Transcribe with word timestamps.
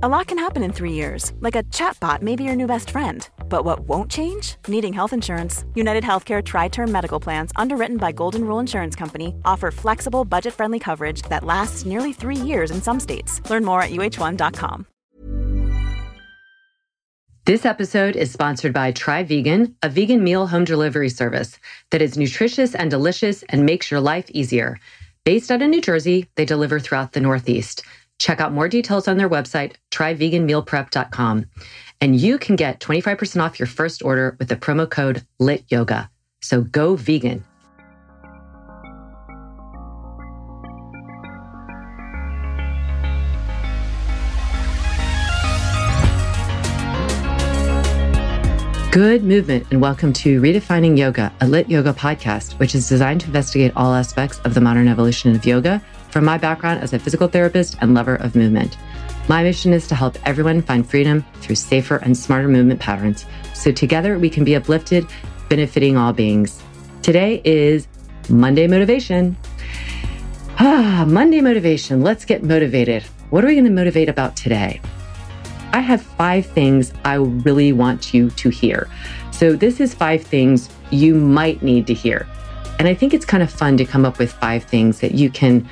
A 0.00 0.08
lot 0.08 0.28
can 0.28 0.38
happen 0.38 0.62
in 0.62 0.72
three 0.72 0.92
years, 0.92 1.32
like 1.40 1.56
a 1.56 1.64
chatbot 1.74 2.22
may 2.22 2.36
be 2.36 2.44
your 2.44 2.54
new 2.54 2.68
best 2.68 2.90
friend. 2.90 3.28
But 3.48 3.64
what 3.64 3.80
won't 3.80 4.08
change? 4.08 4.54
Needing 4.68 4.92
health 4.92 5.12
insurance. 5.12 5.64
United 5.74 6.04
Healthcare 6.04 6.40
Tri 6.40 6.68
Term 6.68 6.92
Medical 6.92 7.18
Plans, 7.18 7.50
underwritten 7.56 7.96
by 7.96 8.12
Golden 8.12 8.44
Rule 8.44 8.60
Insurance 8.60 8.94
Company, 8.94 9.34
offer 9.44 9.72
flexible, 9.72 10.24
budget 10.24 10.54
friendly 10.54 10.78
coverage 10.78 11.22
that 11.22 11.42
lasts 11.42 11.84
nearly 11.84 12.12
three 12.12 12.36
years 12.36 12.70
in 12.70 12.80
some 12.80 13.00
states. 13.00 13.40
Learn 13.50 13.64
more 13.64 13.82
at 13.82 13.90
uh1.com. 13.90 14.86
This 17.44 17.66
episode 17.66 18.14
is 18.14 18.30
sponsored 18.30 18.72
by 18.72 18.92
Try 18.92 19.24
Vegan, 19.24 19.74
a 19.82 19.88
vegan 19.88 20.22
meal 20.22 20.46
home 20.46 20.64
delivery 20.64 21.08
service 21.08 21.58
that 21.90 22.02
is 22.02 22.16
nutritious 22.16 22.76
and 22.76 22.88
delicious 22.88 23.42
and 23.48 23.66
makes 23.66 23.90
your 23.90 24.00
life 24.00 24.30
easier. 24.30 24.78
Based 25.24 25.50
out 25.50 25.60
of 25.60 25.68
New 25.68 25.80
Jersey, 25.80 26.28
they 26.36 26.44
deliver 26.44 26.78
throughout 26.78 27.14
the 27.14 27.20
Northeast. 27.20 27.82
Check 28.18 28.40
out 28.40 28.52
more 28.52 28.68
details 28.68 29.06
on 29.06 29.16
their 29.16 29.28
website, 29.28 29.74
tryveganmealprep.com. 29.92 31.46
And 32.00 32.20
you 32.20 32.38
can 32.38 32.56
get 32.56 32.80
25% 32.80 33.42
off 33.42 33.58
your 33.58 33.66
first 33.66 34.02
order 34.04 34.36
with 34.38 34.48
the 34.48 34.56
promo 34.56 34.90
code 34.90 35.24
LITYOGA. 35.40 36.08
So 36.40 36.62
go 36.62 36.96
vegan. 36.96 37.44
Good 48.90 49.22
movement, 49.22 49.66
and 49.70 49.80
welcome 49.80 50.12
to 50.14 50.40
Redefining 50.40 50.98
Yoga, 50.98 51.32
a 51.40 51.46
lit 51.46 51.70
yoga 51.70 51.92
podcast, 51.92 52.58
which 52.58 52.74
is 52.74 52.88
designed 52.88 53.20
to 53.20 53.26
investigate 53.28 53.72
all 53.76 53.94
aspects 53.94 54.40
of 54.40 54.54
the 54.54 54.60
modern 54.60 54.88
evolution 54.88 55.36
of 55.36 55.44
yoga 55.44 55.80
from 56.10 56.24
my 56.24 56.38
background 56.38 56.80
as 56.80 56.92
a 56.92 56.98
physical 56.98 57.28
therapist 57.28 57.76
and 57.80 57.94
lover 57.94 58.16
of 58.16 58.34
movement. 58.34 58.76
My 59.28 59.42
mission 59.42 59.72
is 59.72 59.86
to 59.88 59.94
help 59.94 60.16
everyone 60.26 60.62
find 60.62 60.88
freedom 60.88 61.24
through 61.40 61.56
safer 61.56 61.96
and 61.96 62.16
smarter 62.16 62.48
movement 62.48 62.80
patterns 62.80 63.26
so 63.54 63.70
together 63.70 64.18
we 64.18 64.30
can 64.30 64.44
be 64.44 64.56
uplifted, 64.56 65.06
benefiting 65.48 65.96
all 65.96 66.12
beings. 66.12 66.62
Today 67.02 67.42
is 67.44 67.86
Monday 68.28 68.66
Motivation. 68.66 69.36
Ah, 70.58 71.04
Monday 71.06 71.40
Motivation. 71.40 72.02
Let's 72.02 72.24
get 72.24 72.42
motivated. 72.42 73.02
What 73.30 73.44
are 73.44 73.48
we 73.48 73.54
going 73.54 73.64
to 73.64 73.70
motivate 73.70 74.08
about 74.08 74.36
today? 74.36 74.80
I 75.72 75.80
have 75.80 76.02
five 76.02 76.46
things 76.46 76.92
I 77.04 77.14
really 77.14 77.72
want 77.72 78.14
you 78.14 78.30
to 78.30 78.48
hear. 78.48 78.88
So, 79.30 79.54
this 79.54 79.80
is 79.80 79.94
five 79.94 80.22
things 80.22 80.68
you 80.90 81.14
might 81.14 81.62
need 81.62 81.86
to 81.86 81.94
hear. 81.94 82.26
And 82.78 82.88
I 82.88 82.94
think 82.94 83.12
it's 83.12 83.24
kind 83.24 83.42
of 83.42 83.50
fun 83.50 83.76
to 83.76 83.84
come 83.84 84.04
up 84.04 84.18
with 84.18 84.32
five 84.32 84.64
things 84.64 85.00
that 85.00 85.12
you 85.12 85.30
can 85.30 85.68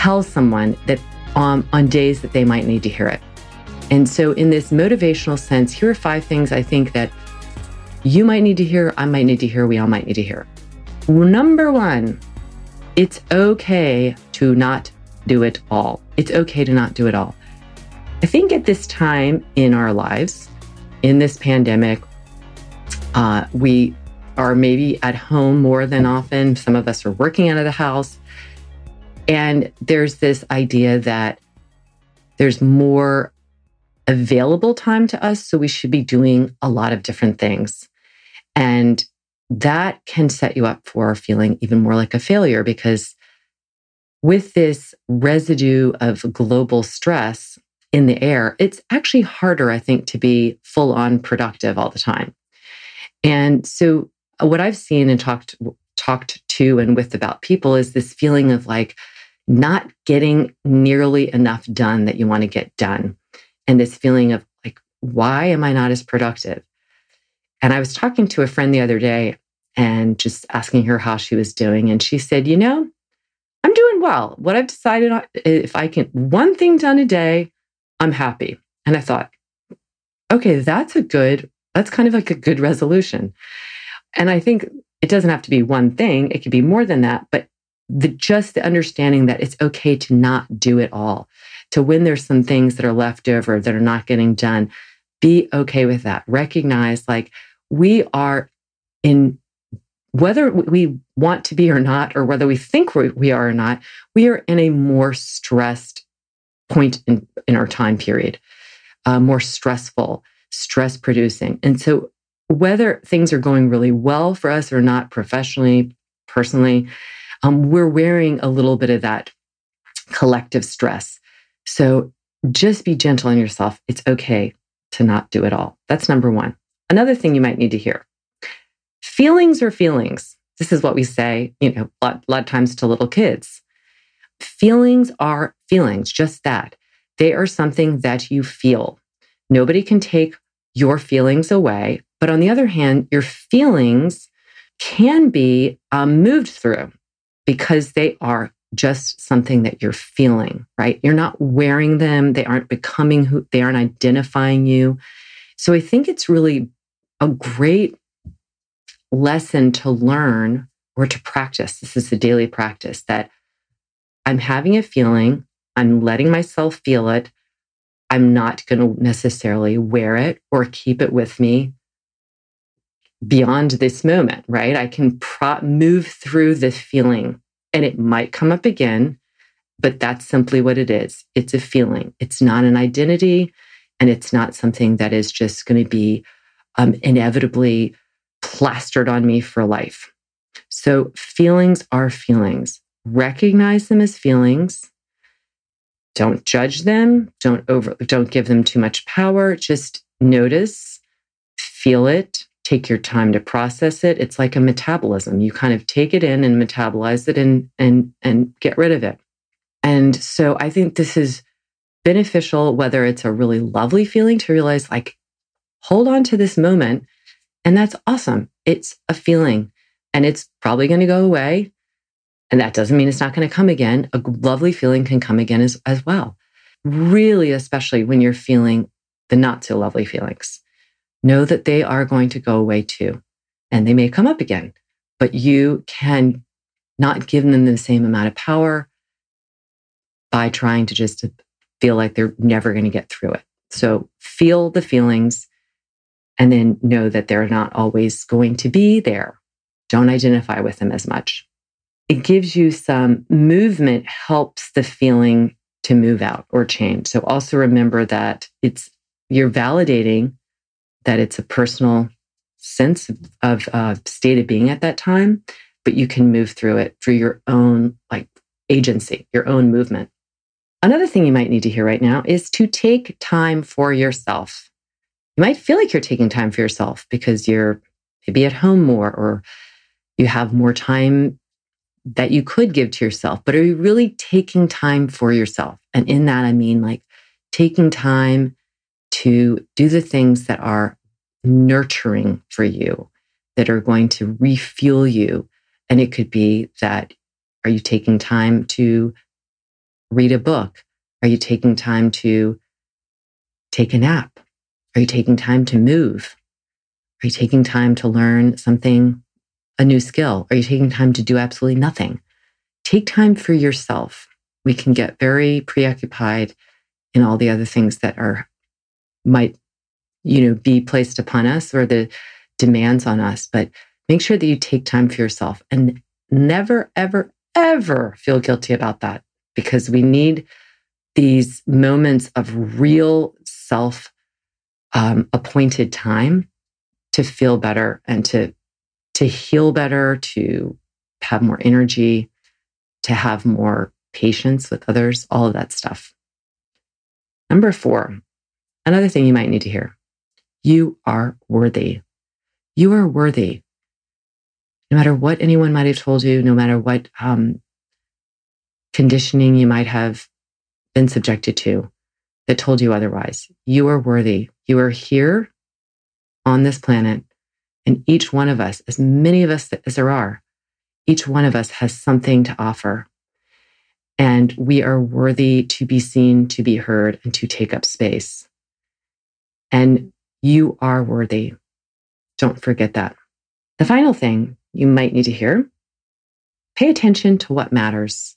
tell 0.00 0.22
someone 0.22 0.74
that 0.86 0.98
um, 1.36 1.68
on 1.74 1.86
days 1.86 2.22
that 2.22 2.32
they 2.32 2.42
might 2.42 2.64
need 2.64 2.82
to 2.82 2.88
hear 2.88 3.06
it. 3.06 3.20
And 3.90 4.08
so, 4.08 4.32
in 4.32 4.48
this 4.48 4.70
motivational 4.70 5.38
sense, 5.38 5.72
here 5.72 5.90
are 5.90 5.94
five 5.94 6.24
things 6.24 6.52
I 6.52 6.62
think 6.62 6.92
that 6.92 7.10
you 8.02 8.24
might 8.24 8.42
need 8.42 8.56
to 8.56 8.64
hear, 8.64 8.94
I 8.96 9.04
might 9.04 9.24
need 9.24 9.40
to 9.40 9.46
hear, 9.46 9.66
we 9.66 9.76
all 9.76 9.88
might 9.88 10.06
need 10.06 10.14
to 10.14 10.22
hear. 10.22 10.46
Number 11.06 11.70
one, 11.70 12.18
it's 12.96 13.20
okay 13.30 14.16
to 14.32 14.54
not 14.54 14.90
do 15.26 15.42
it 15.42 15.60
all. 15.70 16.00
It's 16.16 16.30
okay 16.30 16.64
to 16.64 16.72
not 16.72 16.94
do 16.94 17.06
it 17.06 17.14
all. 17.14 17.34
I 18.22 18.26
think 18.26 18.52
at 18.52 18.64
this 18.64 18.86
time 18.86 19.44
in 19.56 19.74
our 19.74 19.92
lives, 19.92 20.48
in 21.02 21.18
this 21.18 21.36
pandemic, 21.36 22.00
uh, 23.14 23.44
we 23.52 23.94
are 24.38 24.54
maybe 24.54 25.02
at 25.02 25.14
home 25.14 25.60
more 25.60 25.84
than 25.84 26.06
often. 26.06 26.56
Some 26.56 26.74
of 26.74 26.88
us 26.88 27.04
are 27.04 27.12
working 27.12 27.50
out 27.50 27.58
of 27.58 27.64
the 27.64 27.70
house. 27.70 28.19
And 29.28 29.72
there's 29.80 30.16
this 30.16 30.44
idea 30.50 30.98
that 31.00 31.38
there's 32.38 32.60
more 32.60 33.32
available 34.06 34.74
time 34.74 35.06
to 35.08 35.24
us. 35.24 35.44
So 35.44 35.58
we 35.58 35.68
should 35.68 35.90
be 35.90 36.02
doing 36.02 36.56
a 36.62 36.68
lot 36.68 36.92
of 36.92 37.02
different 37.02 37.38
things. 37.38 37.88
And 38.56 39.04
that 39.50 40.04
can 40.06 40.28
set 40.28 40.56
you 40.56 40.66
up 40.66 40.86
for 40.86 41.14
feeling 41.14 41.58
even 41.60 41.80
more 41.80 41.94
like 41.94 42.14
a 42.14 42.18
failure 42.18 42.62
because 42.62 43.14
with 44.22 44.54
this 44.54 44.94
residue 45.08 45.92
of 46.00 46.32
global 46.32 46.82
stress, 46.82 47.58
in 47.92 48.06
the 48.06 48.22
air, 48.22 48.56
it's 48.58 48.80
actually 48.90 49.22
harder, 49.22 49.70
I 49.70 49.78
think, 49.78 50.06
to 50.06 50.18
be 50.18 50.58
full 50.62 50.92
on 50.92 51.18
productive 51.18 51.78
all 51.78 51.90
the 51.90 51.98
time. 51.98 52.34
And 53.24 53.66
so 53.66 54.10
what 54.40 54.60
I've 54.60 54.76
seen 54.76 55.10
and 55.10 55.18
talked 55.18 55.56
talked 56.00 56.46
to 56.48 56.78
and 56.78 56.96
with 56.96 57.14
about 57.14 57.42
people 57.42 57.74
is 57.74 57.92
this 57.92 58.14
feeling 58.14 58.50
of 58.50 58.66
like 58.66 58.96
not 59.46 59.90
getting 60.06 60.54
nearly 60.64 61.32
enough 61.32 61.66
done 61.66 62.06
that 62.06 62.16
you 62.16 62.26
want 62.26 62.42
to 62.42 62.46
get 62.46 62.74
done. 62.76 63.16
And 63.66 63.78
this 63.78 63.96
feeling 63.96 64.32
of 64.32 64.44
like, 64.64 64.80
why 65.00 65.46
am 65.46 65.62
I 65.62 65.72
not 65.72 65.90
as 65.90 66.02
productive? 66.02 66.62
And 67.62 67.72
I 67.72 67.78
was 67.78 67.92
talking 67.92 68.26
to 68.28 68.42
a 68.42 68.46
friend 68.46 68.74
the 68.74 68.80
other 68.80 68.98
day 68.98 69.36
and 69.76 70.18
just 70.18 70.46
asking 70.50 70.84
her 70.86 70.98
how 70.98 71.16
she 71.16 71.36
was 71.36 71.52
doing. 71.52 71.90
And 71.90 72.02
she 72.02 72.18
said, 72.18 72.48
you 72.48 72.56
know, 72.56 72.88
I'm 73.62 73.74
doing 73.74 74.00
well. 74.00 74.34
What 74.38 74.56
I've 74.56 74.66
decided 74.66 75.12
on, 75.12 75.22
if 75.34 75.76
I 75.76 75.88
can 75.88 76.06
one 76.12 76.54
thing 76.54 76.78
done 76.78 76.98
a 76.98 77.04
day, 77.04 77.52
I'm 77.98 78.12
happy. 78.12 78.58
And 78.86 78.96
I 78.96 79.00
thought, 79.00 79.30
okay, 80.32 80.60
that's 80.60 80.96
a 80.96 81.02
good, 81.02 81.50
that's 81.74 81.90
kind 81.90 82.08
of 82.08 82.14
like 82.14 82.30
a 82.30 82.34
good 82.34 82.58
resolution. 82.58 83.34
And 84.16 84.30
I 84.30 84.40
think 84.40 84.66
it 85.02 85.08
doesn't 85.08 85.30
have 85.30 85.42
to 85.42 85.50
be 85.50 85.62
one 85.62 85.92
thing, 85.96 86.30
it 86.30 86.42
could 86.42 86.52
be 86.52 86.62
more 86.62 86.84
than 86.84 87.00
that, 87.02 87.26
but 87.30 87.48
the 87.88 88.08
just 88.08 88.54
the 88.54 88.64
understanding 88.64 89.26
that 89.26 89.40
it's 89.40 89.56
okay 89.60 89.96
to 89.96 90.14
not 90.14 90.60
do 90.60 90.78
it 90.78 90.92
all. 90.92 91.28
To 91.72 91.82
when 91.82 92.04
there's 92.04 92.24
some 92.24 92.42
things 92.42 92.76
that 92.76 92.84
are 92.84 92.92
left 92.92 93.28
over 93.28 93.60
that 93.60 93.74
are 93.74 93.80
not 93.80 94.06
getting 94.06 94.34
done, 94.34 94.70
be 95.20 95.48
okay 95.52 95.86
with 95.86 96.02
that. 96.02 96.24
Recognize 96.26 97.06
like 97.08 97.30
we 97.68 98.04
are 98.12 98.50
in 99.02 99.38
whether 100.12 100.50
we 100.50 100.98
want 101.16 101.44
to 101.46 101.54
be 101.54 101.70
or 101.70 101.80
not, 101.80 102.16
or 102.16 102.24
whether 102.24 102.46
we 102.46 102.56
think 102.56 102.94
we 102.94 103.30
are 103.30 103.48
or 103.48 103.52
not, 103.52 103.80
we 104.14 104.28
are 104.28 104.38
in 104.48 104.58
a 104.58 104.70
more 104.70 105.12
stressed 105.12 106.04
point 106.68 107.02
in, 107.06 107.26
in 107.46 107.56
our 107.56 107.66
time 107.66 107.96
period, 107.96 108.38
uh, 109.06 109.20
more 109.20 109.40
stressful, 109.40 110.24
stress 110.50 110.96
producing. 110.96 111.58
And 111.62 111.80
so, 111.80 112.10
whether 112.50 113.00
things 113.04 113.32
are 113.32 113.38
going 113.38 113.68
really 113.68 113.92
well 113.92 114.34
for 114.34 114.50
us 114.50 114.72
or 114.72 114.82
not, 114.82 115.10
professionally, 115.10 115.96
personally, 116.26 116.88
um, 117.42 117.70
we're 117.70 117.88
wearing 117.88 118.40
a 118.40 118.48
little 118.48 118.76
bit 118.76 118.90
of 118.90 119.02
that 119.02 119.32
collective 120.12 120.64
stress. 120.64 121.18
So, 121.66 122.12
just 122.50 122.84
be 122.84 122.94
gentle 122.94 123.30
on 123.30 123.38
yourself. 123.38 123.80
It's 123.86 124.02
okay 124.06 124.54
to 124.92 125.04
not 125.04 125.30
do 125.30 125.44
it 125.44 125.52
all. 125.52 125.78
That's 125.88 126.08
number 126.08 126.30
one. 126.30 126.56
Another 126.88 127.14
thing 127.14 127.34
you 127.34 127.40
might 127.40 127.58
need 127.58 127.70
to 127.72 127.78
hear 127.78 128.06
feelings 129.02 129.62
are 129.62 129.70
feelings. 129.70 130.36
This 130.58 130.72
is 130.72 130.82
what 130.82 130.94
we 130.94 131.04
say, 131.04 131.54
you 131.60 131.72
know, 131.72 131.90
a 132.00 132.06
lot, 132.06 132.24
a 132.26 132.30
lot 132.30 132.40
of 132.40 132.46
times 132.46 132.74
to 132.76 132.86
little 132.86 133.06
kids. 133.06 133.60
Feelings 134.40 135.12
are 135.18 135.54
feelings, 135.68 136.10
just 136.10 136.42
that. 136.44 136.74
They 137.18 137.34
are 137.34 137.46
something 137.46 138.00
that 138.00 138.30
you 138.30 138.42
feel. 138.42 138.98
Nobody 139.50 139.82
can 139.82 140.00
take 140.00 140.36
your 140.74 140.96
feelings 140.96 141.50
away. 141.50 142.00
But 142.20 142.30
on 142.30 142.40
the 142.40 142.50
other 142.50 142.66
hand, 142.66 143.08
your 143.10 143.22
feelings 143.22 144.28
can 144.78 145.30
be 145.30 145.78
um, 145.90 146.22
moved 146.22 146.48
through 146.48 146.92
because 147.46 147.92
they 147.92 148.16
are 148.20 148.52
just 148.74 149.20
something 149.20 149.64
that 149.64 149.82
you're 149.82 149.92
feeling, 149.92 150.66
right? 150.78 151.00
You're 151.02 151.14
not 151.14 151.40
wearing 151.40 151.98
them. 151.98 152.34
They 152.34 152.44
aren't 152.44 152.68
becoming 152.68 153.24
who 153.24 153.46
they 153.50 153.62
aren't 153.62 153.76
identifying 153.76 154.66
you. 154.66 154.98
So 155.56 155.72
I 155.72 155.80
think 155.80 156.08
it's 156.08 156.28
really 156.28 156.68
a 157.20 157.28
great 157.28 157.96
lesson 159.10 159.72
to 159.72 159.90
learn 159.90 160.68
or 160.96 161.06
to 161.06 161.20
practice. 161.22 161.80
This 161.80 161.96
is 161.96 162.12
a 162.12 162.16
daily 162.16 162.46
practice 162.46 163.02
that 163.02 163.30
I'm 164.24 164.38
having 164.38 164.76
a 164.76 164.82
feeling, 164.82 165.44
I'm 165.76 166.00
letting 166.00 166.30
myself 166.30 166.80
feel 166.84 167.08
it. 167.08 167.30
I'm 168.10 168.34
not 168.34 168.66
going 168.66 168.80
to 168.80 169.02
necessarily 169.02 169.78
wear 169.78 170.16
it 170.16 170.40
or 170.50 170.64
keep 170.64 171.00
it 171.00 171.12
with 171.12 171.38
me 171.38 171.74
beyond 173.26 173.72
this 173.72 174.04
moment, 174.04 174.44
right? 174.48 174.76
I 174.76 174.86
can 174.86 175.18
pro- 175.18 175.60
move 175.60 176.06
through 176.06 176.56
this 176.56 176.78
feeling 176.78 177.40
and 177.72 177.84
it 177.84 177.98
might 177.98 178.32
come 178.32 178.50
up 178.50 178.64
again, 178.64 179.18
but 179.78 180.00
that's 180.00 180.26
simply 180.26 180.60
what 180.60 180.78
it 180.78 180.90
is. 180.90 181.24
It's 181.34 181.54
a 181.54 181.60
feeling, 181.60 182.14
it's 182.18 182.42
not 182.42 182.64
an 182.64 182.76
identity, 182.76 183.52
and 183.98 184.08
it's 184.08 184.32
not 184.32 184.54
something 184.54 184.96
that 184.96 185.12
is 185.12 185.30
just 185.30 185.66
going 185.66 185.82
to 185.82 185.88
be 185.88 186.24
um, 186.76 186.94
inevitably 187.02 187.94
plastered 188.42 189.08
on 189.08 189.26
me 189.26 189.40
for 189.40 189.64
life. 189.64 190.10
So, 190.68 191.12
feelings 191.14 191.86
are 191.92 192.10
feelings 192.10 192.80
recognize 193.04 193.88
them 193.88 194.00
as 194.00 194.18
feelings. 194.18 194.90
Don't 196.14 196.44
judge 196.44 196.82
them. 196.82 197.32
Don't 197.40 197.64
over, 197.68 197.94
don't 198.06 198.30
give 198.30 198.48
them 198.48 198.64
too 198.64 198.78
much 198.78 199.06
power. 199.06 199.56
Just 199.56 200.04
notice, 200.20 201.00
feel 201.58 202.06
it, 202.06 202.46
take 202.64 202.88
your 202.88 202.98
time 202.98 203.32
to 203.32 203.40
process 203.40 204.04
it. 204.04 204.18
It's 204.18 204.38
like 204.38 204.56
a 204.56 204.60
metabolism. 204.60 205.40
You 205.40 205.52
kind 205.52 205.74
of 205.74 205.86
take 205.86 206.14
it 206.14 206.22
in 206.22 206.44
and 206.44 206.62
metabolize 206.62 207.28
it 207.28 207.38
and 207.38 207.70
and 207.78 208.12
and 208.22 208.54
get 208.60 208.78
rid 208.78 208.92
of 208.92 209.02
it. 209.02 209.18
And 209.82 210.14
so 210.14 210.56
I 210.60 210.70
think 210.70 210.94
this 210.94 211.16
is 211.16 211.42
beneficial, 212.04 212.76
whether 212.76 213.04
it's 213.04 213.24
a 213.24 213.32
really 213.32 213.60
lovely 213.60 214.04
feeling 214.04 214.38
to 214.38 214.52
realize, 214.52 214.90
like, 214.90 215.16
hold 215.82 216.08
on 216.08 216.24
to 216.24 216.36
this 216.36 216.56
moment. 216.58 217.04
And 217.64 217.76
that's 217.76 217.96
awesome. 218.06 218.50
It's 218.64 218.96
a 219.08 219.14
feeling 219.14 219.72
and 220.12 220.24
it's 220.24 220.48
probably 220.60 220.88
going 220.88 221.00
to 221.00 221.06
go 221.06 221.24
away. 221.24 221.72
And 222.50 222.60
that 222.60 222.74
doesn't 222.74 222.96
mean 222.96 223.08
it's 223.08 223.20
not 223.20 223.34
going 223.34 223.48
to 223.48 223.54
come 223.54 223.68
again. 223.68 224.08
A 224.12 224.20
lovely 224.24 224.72
feeling 224.72 225.04
can 225.04 225.20
come 225.20 225.38
again 225.38 225.60
as, 225.60 225.80
as 225.86 226.04
well. 226.04 226.36
Really, 226.84 227.52
especially 227.52 228.02
when 228.04 228.20
you're 228.20 228.32
feeling 228.32 228.90
the 229.28 229.36
not 229.36 229.62
so 229.62 229.78
lovely 229.78 230.04
feelings. 230.04 230.60
Know 231.22 231.44
that 231.44 231.64
they 231.64 231.82
are 231.82 232.04
going 232.04 232.30
to 232.30 232.40
go 232.40 232.58
away 232.58 232.82
too, 232.82 233.22
and 233.70 233.86
they 233.86 233.94
may 233.94 234.08
come 234.08 234.26
up 234.26 234.40
again, 234.40 234.72
but 235.18 235.34
you 235.34 235.84
can 235.86 236.44
not 236.98 237.26
give 237.26 237.44
them 237.44 237.64
the 237.64 237.76
same 237.76 238.04
amount 238.04 238.28
of 238.28 238.34
power 238.34 238.88
by 240.30 240.48
trying 240.48 240.86
to 240.86 240.94
just 240.94 241.24
feel 241.80 241.96
like 241.96 242.14
they're 242.14 242.34
never 242.38 242.72
going 242.72 242.84
to 242.84 242.90
get 242.90 243.08
through 243.08 243.32
it. 243.32 243.42
So 243.70 244.08
feel 244.18 244.70
the 244.70 244.82
feelings 244.82 245.46
and 246.38 246.52
then 246.52 246.78
know 246.82 247.08
that 247.08 247.28
they're 247.28 247.48
not 247.48 247.74
always 247.74 248.24
going 248.24 248.56
to 248.56 248.68
be 248.68 249.00
there. 249.00 249.38
Don't 249.88 250.08
identify 250.08 250.60
with 250.60 250.78
them 250.78 250.92
as 250.92 251.06
much. 251.06 251.46
It 252.08 252.24
gives 252.24 252.56
you 252.56 252.70
some 252.70 253.26
movement, 253.28 254.06
helps 254.06 254.72
the 254.72 254.82
feeling 254.82 255.56
to 255.84 255.94
move 255.94 256.22
out 256.22 256.46
or 256.50 256.64
change. 256.64 257.08
So 257.08 257.20
also 257.20 257.56
remember 257.56 258.04
that 258.06 258.48
it's 258.62 258.90
you're 259.28 259.50
validating 259.50 260.34
that 261.04 261.18
it's 261.18 261.38
a 261.38 261.42
personal 261.42 262.08
sense 262.58 263.10
of, 263.42 263.68
uh, 263.72 263.94
state 264.06 264.38
of 264.38 264.46
being 264.46 264.68
at 264.68 264.80
that 264.82 264.96
time, 264.96 265.42
but 265.84 265.94
you 265.94 266.06
can 266.06 266.30
move 266.30 266.50
through 266.50 266.76
it 266.76 266.96
through 267.02 267.14
your 267.14 267.40
own 267.46 267.98
like 268.10 268.28
agency, 268.68 269.26
your 269.32 269.48
own 269.48 269.70
movement. 269.70 270.10
Another 270.82 271.06
thing 271.06 271.26
you 271.26 271.32
might 271.32 271.50
need 271.50 271.62
to 271.64 271.70
hear 271.70 271.84
right 271.84 272.00
now 272.00 272.22
is 272.24 272.50
to 272.50 272.66
take 272.66 273.16
time 273.20 273.62
for 273.62 273.92
yourself. 273.92 274.70
You 275.36 275.42
might 275.42 275.56
feel 275.56 275.76
like 275.76 275.92
you're 275.92 276.00
taking 276.00 276.28
time 276.28 276.50
for 276.50 276.60
yourself 276.60 277.06
because 277.10 277.46
you're 277.46 277.82
maybe 278.26 278.46
at 278.46 278.52
home 278.52 278.82
more 278.82 279.10
or 279.10 279.42
you 280.16 280.26
have 280.26 280.52
more 280.52 280.72
time 280.72 281.38
that 282.04 282.30
you 282.30 282.42
could 282.42 282.72
give 282.72 282.90
to 282.92 283.04
yourself. 283.04 283.40
But 283.44 283.54
are 283.54 283.62
you 283.62 283.76
really 283.76 284.10
taking 284.10 284.68
time 284.68 285.08
for 285.08 285.32
yourself? 285.32 285.78
And 285.92 286.08
in 286.08 286.26
that, 286.26 286.44
I 286.44 286.52
mean 286.52 286.80
like 286.80 287.02
taking 287.52 287.90
time 287.90 288.56
to 289.10 289.66
do 289.76 289.88
the 289.88 290.00
things 290.00 290.46
that 290.46 290.60
are 290.60 290.96
nurturing 291.44 292.42
for 292.48 292.64
you, 292.64 293.08
that 293.56 293.70
are 293.70 293.80
going 293.80 294.08
to 294.08 294.36
refuel 294.38 295.06
you. 295.06 295.48
And 295.88 296.00
it 296.00 296.12
could 296.12 296.30
be 296.30 296.70
that 296.80 297.14
are 297.64 297.70
you 297.70 297.80
taking 297.80 298.18
time 298.18 298.64
to 298.66 299.12
read 300.10 300.32
a 300.32 300.38
book? 300.38 300.84
Are 301.22 301.28
you 301.28 301.36
taking 301.36 301.76
time 301.76 302.10
to 302.12 302.58
take 303.70 303.92
a 303.92 303.98
nap? 303.98 304.40
Are 304.94 305.00
you 305.00 305.06
taking 305.06 305.36
time 305.36 305.64
to 305.66 305.78
move? 305.78 306.36
Are 307.22 307.26
you 307.26 307.30
taking 307.30 307.62
time 307.62 307.94
to 307.96 308.08
learn 308.08 308.56
something, 308.56 309.22
a 309.78 309.84
new 309.84 310.00
skill? 310.00 310.46
Are 310.50 310.56
you 310.56 310.62
taking 310.62 310.90
time 310.90 311.12
to 311.12 311.22
do 311.22 311.36
absolutely 311.36 311.78
nothing? 311.78 312.20
Take 312.84 313.06
time 313.06 313.34
for 313.34 313.52
yourself. 313.52 314.26
We 314.64 314.74
can 314.74 314.94
get 314.94 315.18
very 315.18 315.60
preoccupied 315.60 316.54
in 317.14 317.22
all 317.22 317.36
the 317.36 317.50
other 317.50 317.64
things 317.64 317.98
that 317.98 318.18
are 318.18 318.48
might 319.24 319.56
you 320.24 320.40
know 320.48 320.54
be 320.54 320.80
placed 320.80 321.18
upon 321.18 321.46
us 321.46 321.74
or 321.74 321.86
the 321.86 322.08
demands 322.58 323.06
on 323.06 323.20
us 323.20 323.48
but 323.50 323.70
make 324.08 324.20
sure 324.20 324.36
that 324.36 324.46
you 324.46 324.56
take 324.56 324.84
time 324.84 325.08
for 325.08 325.20
yourself 325.20 325.62
and 325.70 326.02
never 326.30 326.90
ever 326.96 327.32
ever 327.54 328.14
feel 328.18 328.40
guilty 328.40 328.72
about 328.72 329.00
that 329.00 329.22
because 329.54 329.90
we 329.90 330.02
need 330.02 330.46
these 331.14 331.62
moments 331.66 332.30
of 332.36 332.80
real 332.80 333.34
self 333.44 334.12
um, 334.92 335.28
appointed 335.32 335.92
time 335.92 336.48
to 337.12 337.22
feel 337.22 337.56
better 337.58 338.00
and 338.06 338.24
to 338.26 338.54
to 339.14 339.26
heal 339.26 339.72
better 339.72 340.16
to 340.16 340.78
have 341.22 341.42
more 341.42 341.58
energy 341.62 342.30
to 343.02 343.14
have 343.14 343.44
more 343.44 343.92
patience 344.12 344.70
with 344.70 344.88
others 344.88 345.26
all 345.30 345.46
of 345.46 345.52
that 345.52 345.72
stuff. 345.72 346.14
Number 347.48 347.72
four 347.72 348.20
Another 348.90 349.08
thing 349.08 349.24
you 349.24 349.32
might 349.32 349.48
need 349.48 349.62
to 349.62 349.70
hear 349.70 349.96
you 350.64 350.98
are 351.06 351.38
worthy. 351.46 352.00
You 352.74 352.92
are 352.94 353.06
worthy. 353.06 353.62
No 354.90 354.96
matter 354.96 355.14
what 355.14 355.40
anyone 355.40 355.72
might 355.72 355.86
have 355.86 356.00
told 356.00 356.24
you, 356.24 356.42
no 356.42 356.56
matter 356.56 356.76
what 356.76 357.08
um, 357.20 357.62
conditioning 358.92 359.54
you 359.54 359.68
might 359.68 359.86
have 359.86 360.26
been 360.92 361.06
subjected 361.06 361.56
to 361.58 361.92
that 362.48 362.58
told 362.58 362.80
you 362.80 362.92
otherwise, 362.92 363.46
you 363.64 363.86
are 363.86 364.00
worthy. 364.00 364.50
You 364.66 364.80
are 364.80 364.90
here 364.90 365.52
on 366.44 366.64
this 366.64 366.78
planet. 366.78 367.22
And 367.86 368.02
each 368.08 368.32
one 368.32 368.48
of 368.48 368.60
us, 368.60 368.82
as 368.88 368.98
many 368.98 369.44
of 369.44 369.50
us 369.50 369.72
as 369.86 369.94
there 369.94 370.10
are, 370.10 370.42
each 371.06 371.28
one 371.28 371.44
of 371.44 371.54
us 371.54 371.70
has 371.70 371.96
something 371.96 372.42
to 372.42 372.56
offer. 372.58 373.06
And 374.18 374.52
we 374.58 374.82
are 374.82 375.00
worthy 375.00 375.62
to 375.62 375.86
be 375.86 376.00
seen, 376.00 376.48
to 376.48 376.64
be 376.64 376.74
heard, 376.74 377.20
and 377.22 377.32
to 377.34 377.46
take 377.46 377.72
up 377.72 377.84
space. 377.84 378.48
And 379.70 380.12
you 380.42 380.78
are 380.80 381.02
worthy. 381.02 381.54
Don't 382.38 382.60
forget 382.60 382.94
that. 382.94 383.16
The 383.78 383.84
final 383.84 384.12
thing 384.12 384.56
you 384.72 384.86
might 384.86 385.12
need 385.12 385.24
to 385.24 385.32
hear 385.32 385.68
pay 386.76 386.88
attention 386.88 387.36
to 387.36 387.52
what 387.52 387.72
matters. 387.72 388.36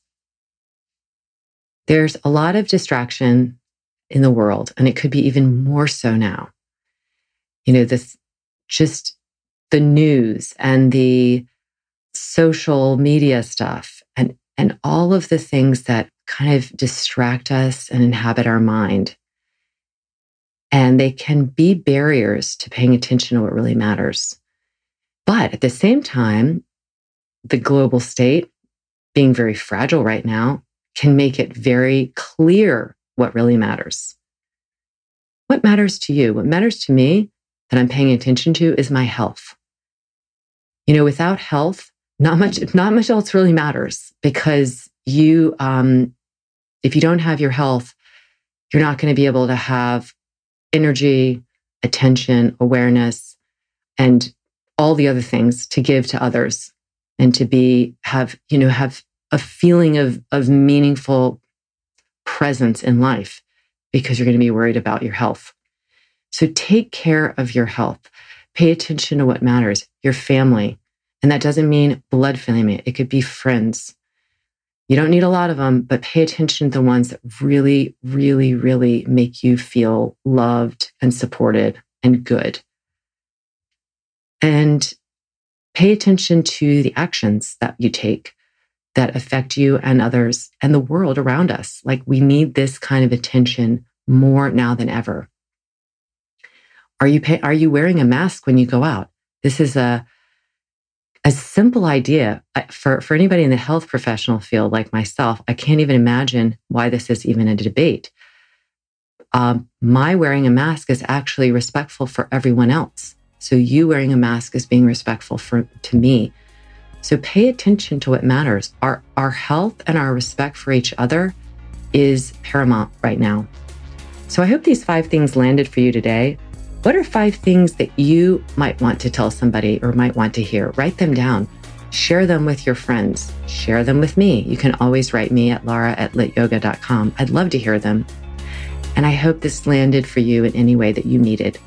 There's 1.88 2.18
a 2.24 2.30
lot 2.30 2.56
of 2.56 2.68
distraction 2.68 3.59
in 4.09 4.21
the 4.21 4.31
world, 4.31 4.74
and 4.77 4.88
it 4.88 4.95
could 4.95 5.12
be 5.12 5.25
even 5.25 5.63
more 5.63 5.88
so 5.88 6.15
now. 6.15 6.50
You 7.65 7.74
know, 7.74 7.86
this 7.86 8.18
just 8.68 9.15
the 9.71 9.79
news 9.79 10.53
and 10.59 10.91
the 10.91 11.45
social 12.13 12.97
media 12.97 13.44
stuff 13.44 14.01
and, 14.15 14.38
and 14.57 14.77
all 14.83 15.13
of 15.13 15.29
the 15.29 15.38
things 15.38 15.83
that 15.83 16.09
kind 16.27 16.53
of 16.53 16.75
distract 16.77 17.51
us 17.51 17.89
and 17.89 18.03
inhabit 18.03 18.45
our 18.45 18.59
mind. 18.59 19.15
And 20.73 20.99
they 20.99 21.11
can 21.11 21.45
be 21.45 21.75
barriers 21.75 22.55
to 22.55 22.69
paying 22.69 22.95
attention 22.95 23.37
to 23.37 23.43
what 23.43 23.53
really 23.53 23.75
matters. 23.75 24.39
But 25.27 25.53
at 25.53 25.61
the 25.61 25.69
same 25.69 26.01
time, 26.01 26.63
the 27.43 27.59
global 27.59 27.99
state 27.99 28.51
being 29.13 29.35
very 29.35 29.53
fragile 29.53 30.03
right 30.03 30.25
now 30.25 30.63
can 30.95 31.15
make 31.15 31.39
it 31.39 31.55
very 31.55 32.11
clear 32.15 32.95
what 33.15 33.35
really 33.35 33.55
matters. 33.55 34.15
What 35.45 35.63
matters 35.63 35.99
to 35.99 36.13
you? 36.13 36.33
What 36.33 36.45
matters 36.45 36.83
to 36.85 36.91
me 36.91 37.29
that 37.69 37.79
I'm 37.79 37.88
paying 37.88 38.12
attention 38.12 38.55
to 38.55 38.74
is 38.75 38.89
my 38.89 39.03
health. 39.03 39.55
You 40.88 40.95
know, 40.95 41.03
without 41.03 41.39
health, 41.39 41.91
not 42.17 42.39
much, 42.39 42.74
not 42.74 42.93
much 42.93 43.12
else 43.12 43.33
really 43.36 43.53
matters 43.53 44.12
because 44.24 44.89
you, 45.05 45.55
um, 45.59 46.15
if 46.81 46.95
you 46.95 47.01
don't 47.01 47.19
have 47.19 47.39
your 47.39 47.51
health, 47.51 47.93
you're 48.74 48.81
not 48.81 48.98
going 48.98 49.13
to 49.13 49.19
be 49.19 49.27
able 49.27 49.45
to 49.45 49.55
have 49.55 50.12
energy, 50.74 51.42
attention, 51.84 52.58
awareness, 52.60 53.38
and 53.98 54.34
all 54.77 54.96
the 54.96 55.08
other 55.08 55.22
things 55.22 55.68
to 55.68 55.82
give 55.82 56.08
to 56.08 56.22
others 56.22 56.74
and 57.20 57.34
to 57.36 57.46
be, 57.46 57.96
have, 58.01 58.38
you 58.50 58.58
know, 58.58 58.70
have 58.70 59.03
a 59.32 59.38
feeling 59.38 59.98
of, 59.98 60.22
of 60.32 60.50
meaningful 60.50 61.39
presence 62.25 62.84
in 62.84 63.00
life 63.00 63.42
because 63.92 64.18
you're 64.18 64.25
going 64.25 64.34
to 64.34 64.39
be 64.39 64.51
worried 64.51 64.77
about 64.77 65.03
your 65.03 65.13
health. 65.13 65.53
So 66.32 66.48
take 66.56 66.92
care 66.92 67.36
of 67.38 67.53
your 67.53 67.68
health. 67.68 68.10
Pay 68.56 68.72
attention 68.72 69.20
to 69.20 69.25
what 69.25 69.42
matters, 69.42 69.88
your 70.01 70.13
family. 70.13 70.80
And 71.22 71.32
that 71.32 71.42
doesn't 71.42 71.70
mean 71.70 72.03
blood 72.10 72.39
family. 72.39 72.82
It 72.86 72.94
could 72.94 73.10
be 73.10 73.22
friends, 73.22 73.96
you 74.93 74.97
don't 74.97 75.09
need 75.09 75.23
a 75.23 75.29
lot 75.29 75.50
of 75.50 75.57
them, 75.57 75.81
but 75.81 76.03
pay 76.03 76.21
attention 76.21 76.69
to 76.69 76.77
the 76.77 76.85
ones 76.85 77.09
that 77.09 77.19
really, 77.41 77.95
really, 78.03 78.53
really 78.53 79.03
make 79.07 79.43
you 79.43 79.57
feel 79.57 80.15
loved 80.23 80.91
and 81.01 81.12
supported 81.12 81.81
and 82.03 82.23
good. 82.23 82.62
And 84.39 84.93
pay 85.73 85.93
attention 85.93 86.43
to 86.43 86.83
the 86.83 86.93
actions 86.95 87.57
that 87.59 87.73
you 87.79 87.89
take 87.89 88.35
that 88.93 89.15
affect 89.15 89.57
you 89.57 89.77
and 89.77 90.00
others 90.00 90.51
and 90.62 90.75
the 90.75 90.79
world 90.79 91.17
around 91.17 91.50
us. 91.50 91.81
Like 91.83 92.03
we 92.05 92.19
need 92.19 92.53
this 92.53 92.77
kind 92.77 93.03
of 93.03 93.12
attention 93.12 93.85
more 94.07 94.51
now 94.51 94.75
than 94.75 94.89
ever. 94.89 95.27
Are 97.00 97.07
you 97.07 97.19
pay, 97.19 97.41
are 97.41 97.51
you 97.51 97.71
wearing 97.71 98.00
a 98.00 98.05
mask 98.05 98.45
when 98.45 98.59
you 98.59 98.67
go 98.67 98.83
out? 98.83 99.09
This 99.41 99.59
is 99.59 99.75
a 99.75 100.05
a 101.25 101.32
simple 101.32 101.86
idea 101.86 102.44
for, 102.70 103.00
for 103.01 103.13
anybody 103.13 103.44
in 103.44 103.50
the 103.50 103.56
health 103.56 103.88
professional 103.88 104.39
field 104.39 104.72
like 104.72 104.92
myself, 104.92 105.42
I 105.48 105.53
can't 105.53 105.80
even 105.80 105.96
imagine 105.96 106.58
why 106.68 106.89
this 106.89 107.10
is 107.10 107.25
even 107.25 107.48
a 107.48 107.56
debate. 107.56 108.12
Um, 109.32 109.70
my 109.82 110.15
wearing 110.15 110.46
a 110.46 110.51
mask 110.51 110.89
is 110.89 111.03
actually 111.08 111.51
respectful 111.51 112.08
for 112.08 112.27
everyone 112.32 112.70
else. 112.70 113.15
So 113.39 113.56
you 113.56 113.88
wearing 113.88 114.13
a 114.13 114.18
mask 114.18 114.56
is 114.56 114.65
being 114.65 114.86
respectful 114.86 115.38
for 115.38 115.68
to 115.82 115.98
me. 115.98 116.32
So 117.01 117.18
pay 117.18 117.50
attention 117.50 118.00
to 118.01 118.12
what 118.12 118.24
matters. 118.24 118.74
Our 118.82 119.03
our 119.18 119.32
health 119.32 119.82
and 119.88 119.98
our 119.98 120.13
respect 120.13 120.56
for 120.56 120.72
each 120.72 120.94
other 120.98 121.36
is 121.92 122.34
paramount 122.44 122.94
right 123.01 123.20
now. 123.20 123.48
So 124.30 124.42
I 124.42 124.46
hope 124.46 124.63
these 124.63 124.86
five 124.86 125.08
things 125.08 125.36
landed 125.36 125.68
for 125.68 125.80
you 125.80 125.92
today. 125.92 126.38
What 126.83 126.97
are 126.97 127.03
five 127.05 127.35
things 127.35 127.75
that 127.75 127.97
you 127.97 128.43
might 128.57 128.81
want 128.81 128.99
to 128.99 129.09
tell 129.09 129.31
somebody 129.31 129.79
or 129.81 129.93
might 129.93 130.17
want 130.17 130.33
to 130.33 130.43
hear? 130.43 130.71
Write 130.71 130.97
them 130.97 131.13
down. 131.13 131.47
Share 131.91 132.25
them 132.25 132.45
with 132.45 132.65
your 132.65 132.75
friends. 132.75 133.31
Share 133.47 133.85
them 133.85 134.01
with 134.01 134.17
me. 134.17 134.41
You 134.41 134.57
can 134.57 134.75
always 134.81 135.13
write 135.13 135.31
me 135.31 135.49
at 135.51 135.65
laura 135.65 135.93
at 135.93 136.11
lityoga.com. 136.11 137.15
I'd 137.17 137.29
love 137.29 137.51
to 137.51 137.57
hear 137.57 137.79
them. 137.79 138.05
And 138.97 139.05
I 139.05 139.11
hope 139.11 139.39
this 139.39 139.65
landed 139.65 140.05
for 140.05 140.19
you 140.19 140.43
in 140.43 140.53
any 140.57 140.75
way 140.75 140.91
that 140.91 141.05
you 141.05 141.19
needed. 141.19 141.57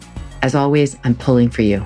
As 0.43 0.55
always, 0.55 0.99
I'm 1.03 1.15
pulling 1.15 1.49
for 1.49 1.63
you. 1.63 1.83